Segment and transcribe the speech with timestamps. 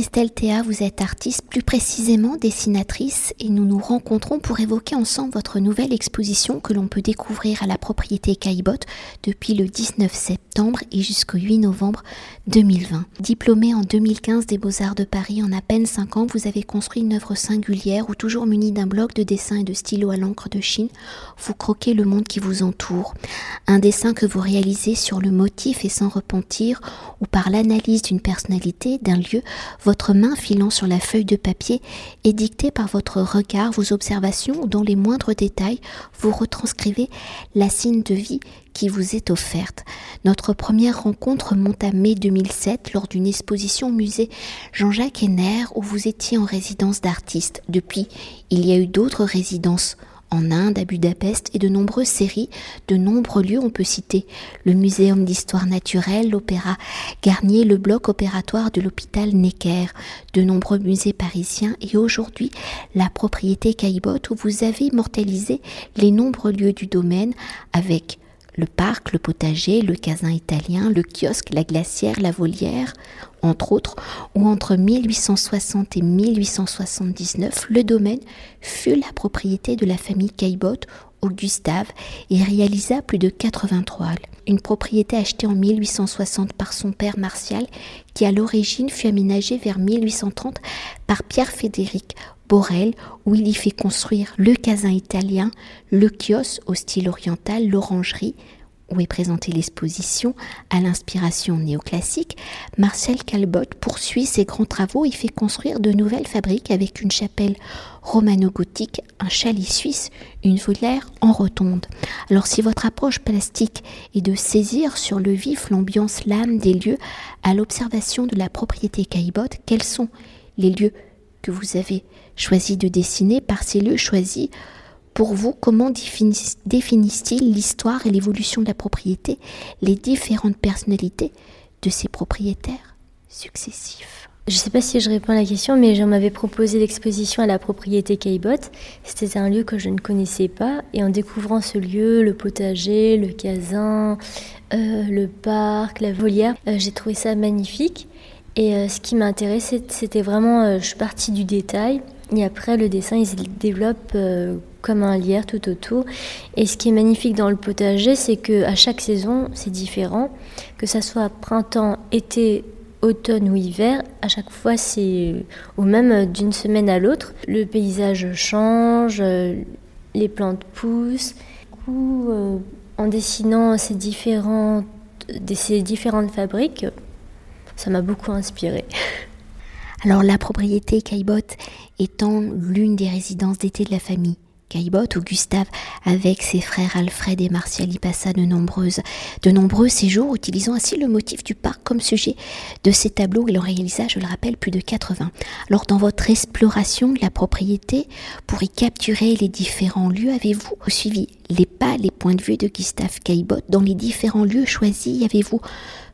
[0.00, 5.34] Christelle Théa, vous êtes artiste, plus précisément dessinatrice, et nous nous rencontrons pour évoquer ensemble
[5.34, 8.86] votre nouvelle exposition que l'on peut découvrir à la propriété Caillebotte
[9.24, 12.02] depuis le 19 septembre et jusqu'au 8 novembre
[12.46, 13.04] 2020.
[13.20, 17.02] Diplômée en 2015 des Beaux-Arts de Paris, en à peine 5 ans, vous avez construit
[17.02, 20.48] une œuvre singulière où, toujours muni d'un bloc de dessin et de stylo à l'encre
[20.48, 20.88] de Chine,
[21.36, 23.12] vous croquez le monde qui vous entoure.
[23.66, 26.80] Un dessin que vous réalisez sur le motif et sans repentir,
[27.20, 29.42] ou par l'analyse d'une personnalité, d'un lieu,
[29.84, 31.80] votre main filant sur la feuille de papier
[32.24, 35.80] est dictée par votre regard, vos observations, dans les moindres détails,
[36.18, 37.08] vous retranscrivez
[37.54, 38.40] la signe de vie
[38.72, 39.84] qui vous est offerte.
[40.24, 44.30] Notre première rencontre monte à mai 2007 lors d'une exposition au musée
[44.72, 47.62] Jean-Jacques Henner où vous étiez en résidence d'artiste.
[47.68, 48.08] Depuis,
[48.50, 49.96] il y a eu d'autres résidences
[50.30, 52.48] en Inde, à Budapest et de nombreuses séries,
[52.88, 53.58] de nombreux lieux.
[53.58, 54.26] On peut citer
[54.64, 56.76] le Muséum d'histoire naturelle, l'Opéra
[57.22, 59.86] Garnier, le bloc opératoire de l'hôpital Necker,
[60.34, 62.50] de nombreux musées parisiens et aujourd'hui
[62.94, 65.60] la propriété Caillebotte où vous avez immortalisé
[65.96, 67.34] les nombreux lieux du domaine
[67.72, 68.19] avec
[68.56, 72.92] le parc, le potager, le casin italien, le kiosque, la glacière, la volière,
[73.42, 73.96] entre autres,
[74.34, 78.20] où entre 1860 et 1879, le domaine
[78.60, 80.86] fut la propriété de la famille Caillebotte
[81.22, 81.88] au Gustave
[82.30, 84.18] et réalisa plus de 80 toiles.
[84.46, 87.66] Une propriété achetée en 1860 par son père Martial,
[88.14, 90.56] qui à l'origine fut aménagée vers 1830
[91.06, 92.16] par Pierre Frédéric
[92.50, 92.94] Borel,
[93.26, 95.52] où il y fait construire le casin italien,
[95.92, 98.34] le kiosque au style oriental, l'orangerie,
[98.90, 100.34] où est présentée l'exposition
[100.68, 102.36] à l'inspiration néoclassique,
[102.76, 107.54] Marcel Calbot poursuit ses grands travaux et fait construire de nouvelles fabriques avec une chapelle
[108.02, 110.10] romano-gothique, un chalet suisse,
[110.42, 111.86] une volière en rotonde.
[112.30, 116.98] Alors si votre approche plastique est de saisir sur le vif l'ambiance, l'âme des lieux
[117.44, 120.08] à l'observation de la propriété Caillebotte, quels sont
[120.58, 120.92] les lieux
[121.42, 122.04] que vous avez
[122.36, 124.48] choisi de dessiner par ces lieux choisis
[125.14, 129.38] pour vous, comment définissent-ils l'histoire et l'évolution de la propriété,
[129.82, 131.32] les différentes personnalités
[131.82, 132.96] de ces propriétaires
[133.28, 134.28] successifs?
[134.48, 137.42] Je ne sais pas si je réponds à la question, mais j'en m'avais proposé l'exposition
[137.42, 138.72] à la propriété Caillebotte.
[139.04, 140.82] C'était un lieu que je ne connaissais pas.
[140.92, 144.18] Et en découvrant ce lieu, le potager, le casin,
[144.72, 148.08] euh, le parc, la volière, euh, j'ai trouvé ça magnifique.
[148.56, 152.02] Et euh, ce qui m'a intéressé, c'était vraiment, je suis partie du détail.
[152.34, 154.16] Et après, le dessin, il se développe
[154.82, 156.04] comme un lierre tout autour.
[156.56, 160.30] Et ce qui est magnifique dans le potager, c'est que à chaque saison, c'est différent.
[160.78, 162.64] Que ça soit printemps, été,
[163.02, 165.44] automne ou hiver, à chaque fois, c'est
[165.76, 167.34] au même d'une semaine à l'autre.
[167.48, 169.20] Le paysage change,
[170.14, 171.34] les plantes poussent.
[171.34, 172.58] Du coup, euh,
[172.98, 174.84] en dessinant ces différentes,
[175.54, 176.86] ces différentes fabriques,
[177.80, 178.84] ça m'a beaucoup inspiré.
[180.04, 181.56] Alors la propriété Caillebotte
[181.98, 184.36] étant l'une des résidences d'été de la famille,
[184.68, 185.66] Caillebotte ou Gustave,
[186.04, 189.00] avec ses frères Alfred et Martial, y passa de, nombreuses,
[189.42, 192.36] de nombreux séjours, utilisant ainsi le motif du parc comme sujet
[192.84, 193.46] de ses tableaux.
[193.48, 195.30] Il en réalisa, je le rappelle, plus de 80.
[195.68, 198.08] Alors, dans votre exploration de la propriété,
[198.46, 202.68] pour y capturer les différents lieux, avez-vous suivi les pas, les points de vue de
[202.68, 205.60] Gustave Caillebotte dans les différents lieux choisis Avez-vous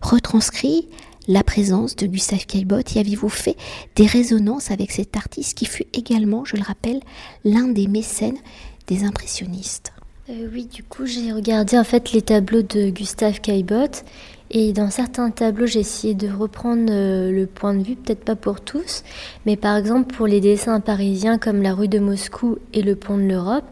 [0.01, 0.89] retranscrit
[1.29, 3.57] la présence de Gustave Caillebotte y avez-vous fait
[3.97, 7.01] des résonances avec cet artiste qui fut également, je le rappelle,
[7.45, 8.39] l'un des mécènes
[8.87, 9.93] des impressionnistes?
[10.29, 14.05] Euh, Oui, du coup, j'ai regardé en fait les tableaux de Gustave Caillebotte
[14.51, 18.37] et dans certains tableaux, j'ai essayé de reprendre euh, le point de vue, peut-être pas
[18.37, 19.03] pour tous,
[19.45, 23.17] mais par exemple pour les dessins parisiens comme la rue de Moscou et le pont
[23.17, 23.65] de l'Europe,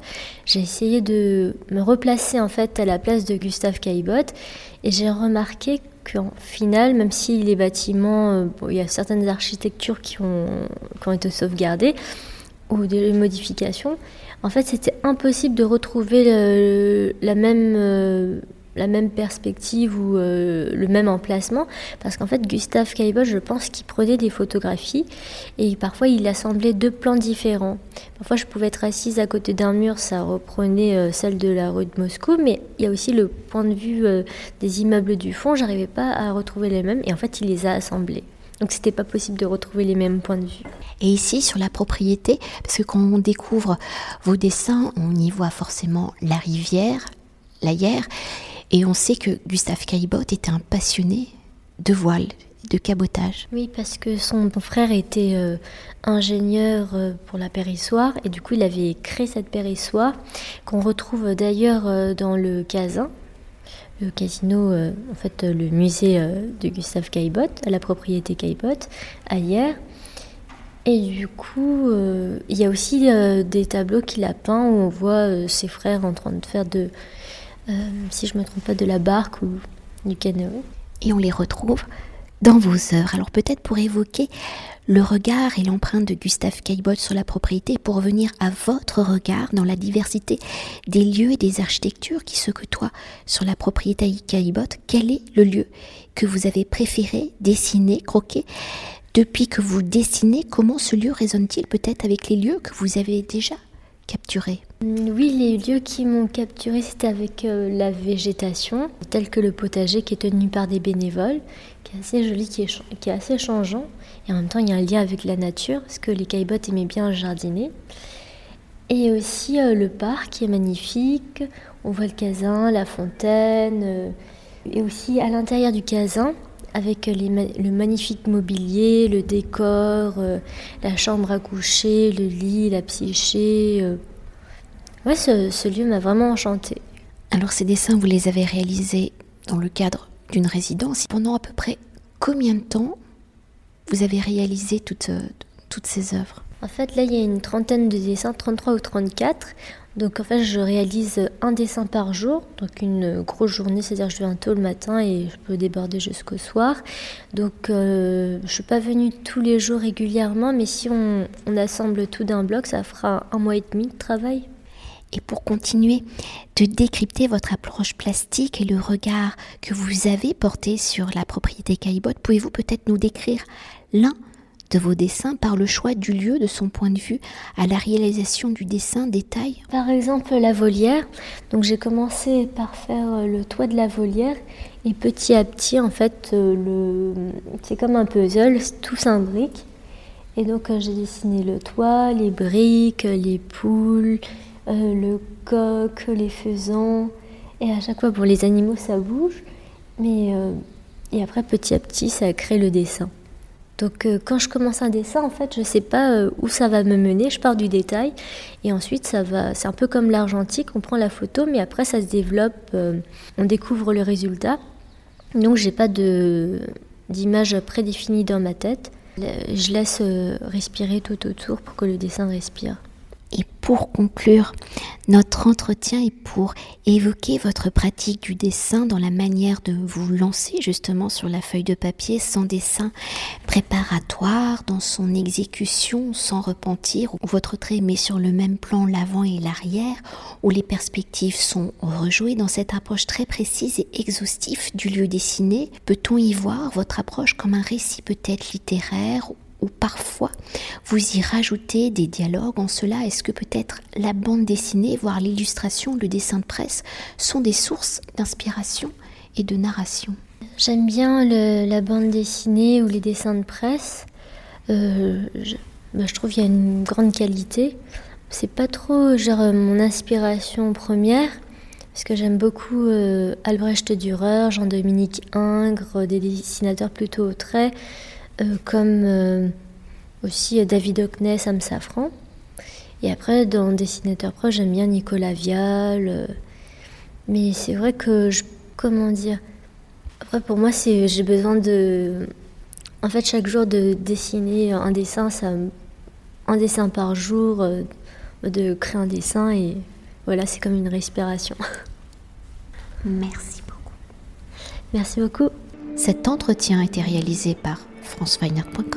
[0.44, 4.34] j'ai essayé de me replacer en fait à la place de Gustave Caillebotte.
[4.82, 5.80] Et j'ai remarqué
[6.12, 10.46] qu'en final, même si les bâtiments, euh, il y a certaines architectures qui ont,
[11.00, 11.94] qui ont été sauvegardées
[12.68, 13.96] ou des modifications,
[14.42, 18.40] en fait, c'était impossible de retrouver la même euh,
[18.76, 21.66] la même perspective ou euh, le même emplacement.
[22.00, 25.06] Parce qu'en fait Gustave Caillebotte je pense qu'il prenait des photographies
[25.58, 27.78] et parfois il assemblait deux plans différents.
[28.18, 31.70] Parfois je pouvais être assise à côté d'un mur ça reprenait euh, celle de la
[31.70, 34.22] rue de Moscou mais il y a aussi le point de vue euh,
[34.60, 35.54] des immeubles du fond.
[35.54, 38.24] J'arrivais pas à retrouver les mêmes et en fait il les a assemblés.
[38.60, 40.62] Donc c'était pas possible de retrouver les mêmes points de vue.
[41.00, 43.78] Et ici sur la propriété, parce que quand on découvre
[44.22, 47.04] vos dessins, on y voit forcément la rivière,
[47.62, 48.04] la Hier,
[48.70, 51.28] et on sait que Gustave Caillebotte était un passionné
[51.78, 52.26] de voile,
[52.70, 53.48] de cabotage.
[53.52, 55.56] Oui, parce que son frère était euh,
[56.02, 60.14] ingénieur euh, pour la périssoire et du coup il avait créé cette périssoire
[60.64, 63.10] qu'on retrouve d'ailleurs euh, dans le casin.
[64.00, 68.88] le casino, en fait le musée de Gustave Caillebotte, à la propriété Caillebotte,
[69.28, 69.76] à hier.
[70.86, 71.90] Et du coup,
[72.48, 73.08] il y a aussi
[73.46, 76.90] des tableaux qu'il a peints où on voit ses frères en train de faire de,
[78.10, 79.58] si je ne me trompe pas, de la barque ou
[80.04, 80.62] du canoë.
[81.02, 81.82] Et on les retrouve
[82.42, 83.14] dans vos œuvres.
[83.14, 84.28] Alors peut-être pour évoquer
[84.86, 89.48] le regard et l'empreinte de Gustave Caillebotte sur la propriété pour revenir à votre regard
[89.54, 90.38] dans la diversité
[90.86, 92.92] des lieux et des architectures qui se côtoient
[93.24, 94.76] sur la propriété Caillebotte.
[94.86, 95.66] Quel est le lieu
[96.14, 98.44] que vous avez préféré dessiner, croquer
[99.14, 103.22] Depuis que vous dessinez, comment ce lieu résonne-t-il peut-être avec les lieux que vous avez
[103.22, 103.56] déjà
[104.06, 109.50] capturés oui, les lieux qui m'ont capturé, c'était avec euh, la végétation, tel que le
[109.50, 111.40] potager qui est tenu par des bénévoles,
[111.84, 113.86] qui est assez joli, qui est, assez changeant.
[114.28, 116.26] Et en même temps, il y a un lien avec la nature, parce que les
[116.26, 117.70] caillebottes aimaient bien jardiner.
[118.90, 121.42] Et aussi euh, le parc qui est magnifique.
[121.82, 123.80] On voit le casin, la fontaine.
[123.82, 124.10] Euh,
[124.70, 126.34] et aussi à l'intérieur du casin,
[126.74, 130.14] avec le magnifique mobilier, le décor,
[130.82, 133.96] la chambre à coucher, le lit, la psyché
[135.06, 136.80] Ouais, ce, lieu m'a vraiment enchanté.
[137.30, 139.12] Alors ces dessins, vous les avez réalisés
[139.48, 141.06] dans le cadre d'une résidence.
[141.06, 141.76] Pendant à peu près
[142.20, 142.96] combien de temps
[143.90, 145.20] vous avez réalisé toutes, euh,
[145.68, 146.42] toutes ces œuvres?
[146.62, 149.48] En fait, là, il y a une trentaine de dessins, 33 ou 34.
[149.96, 154.18] Donc en fait, je réalise un dessin par jour, donc une grosse journée, c'est-à-dire je
[154.18, 156.76] viens tôt le matin et je peux déborder jusqu'au soir.
[157.32, 161.26] Donc euh, je suis pas venue tous les jours régulièrement, mais si on,
[161.56, 164.48] assemble tout d'un bloc, ça fera un mois et demi de travail.
[165.12, 166.02] Et pour continuer
[166.56, 171.76] de décrypter votre approche plastique et le regard que vous avez porté sur la propriété
[171.76, 173.44] Caillebotte, pouvez-vous peut-être nous décrire
[173.92, 174.12] l'un
[174.74, 177.20] de vos dessins par le choix du lieu de son point de vue
[177.56, 181.04] à la réalisation du dessin détail Par exemple la volière.
[181.52, 184.34] Donc j'ai commencé par faire euh, le toit de la volière
[184.84, 187.14] et petit à petit en fait euh,
[187.62, 189.64] c'est comme un puzzle, tout s'imbrique.
[190.36, 194.18] Et donc euh, j'ai dessiné le toit, les briques, les poules,
[194.66, 197.10] le coq, les faisans.
[197.60, 199.44] Et à chaque fois, pour les animaux, ça bouge.
[200.00, 200.34] Mais,
[201.12, 203.08] et après, petit à petit, ça crée le dessin.
[203.84, 206.68] Donc euh, quand je commence un dessin, en fait, je ne sais pas où ça
[206.68, 207.28] va me mener.
[207.28, 208.14] Je pars du détail
[208.64, 209.52] et ensuite ça va.
[209.52, 212.74] C'est un peu comme l'argentique, on prend la photo, mais après ça se développe,
[213.36, 214.58] on découvre le résultat.
[215.34, 216.60] Donc j'ai pas de
[217.10, 218.90] d'image prédéfinie dans ma tête.
[219.18, 220.00] Je laisse
[220.40, 222.78] respirer tout autour pour que le dessin respire.
[223.32, 224.52] Et pour conclure
[225.08, 226.54] notre entretien et pour
[226.86, 231.64] évoquer votre pratique du dessin dans la manière de vous lancer justement sur la feuille
[231.64, 232.92] de papier sans dessin
[233.46, 239.24] préparatoire, dans son exécution sans repentir, où votre trait met sur le même plan l'avant
[239.24, 239.96] et l'arrière,
[240.42, 245.70] où les perspectives sont rejouées dans cette approche très précise et exhaustive du lieu dessiné,
[245.86, 249.30] peut-on y voir votre approche comme un récit peut-être littéraire
[249.64, 250.30] ou parfois
[250.84, 252.58] vous y rajoutez des dialogues.
[252.58, 256.82] En cela, est-ce que peut-être la bande dessinée, voire l'illustration, le dessin de presse
[257.16, 258.92] sont des sources d'inspiration
[259.36, 260.14] et de narration?
[260.58, 264.06] J'aime bien la bande dessinée ou les dessins de presse.
[264.70, 265.22] Euh,
[265.94, 267.76] bah, je, trouve qu'il y a une grande qualité.
[268.28, 271.30] C'est pas trop genre mon inspiration première,
[271.92, 277.72] parce que j'aime beaucoup euh, Albrecht Dürer, Jean-Dominique Ingres, des dessinateurs plutôt au trait.
[278.40, 279.48] Euh, comme euh,
[280.24, 282.10] aussi David Hockney, Sam Safran.
[283.02, 286.08] Et après, dans Dessinateur proche, j'aime bien Nicolas Vial.
[286.08, 286.26] Euh,
[287.28, 288.42] mais c'est vrai que, je,
[288.76, 289.38] comment dire
[290.20, 292.26] Après, pour moi, c'est j'ai besoin de.
[293.02, 295.52] En fait, chaque jour, de dessiner un dessin, ça,
[296.48, 297.64] un dessin par jour,
[298.42, 299.76] de créer un dessin, et
[300.24, 301.54] voilà, c'est comme une respiration.
[303.04, 303.92] Merci beaucoup.
[304.94, 305.50] Merci beaucoup.
[305.96, 308.94] Cet entretien a été réalisé par franceweiner.com.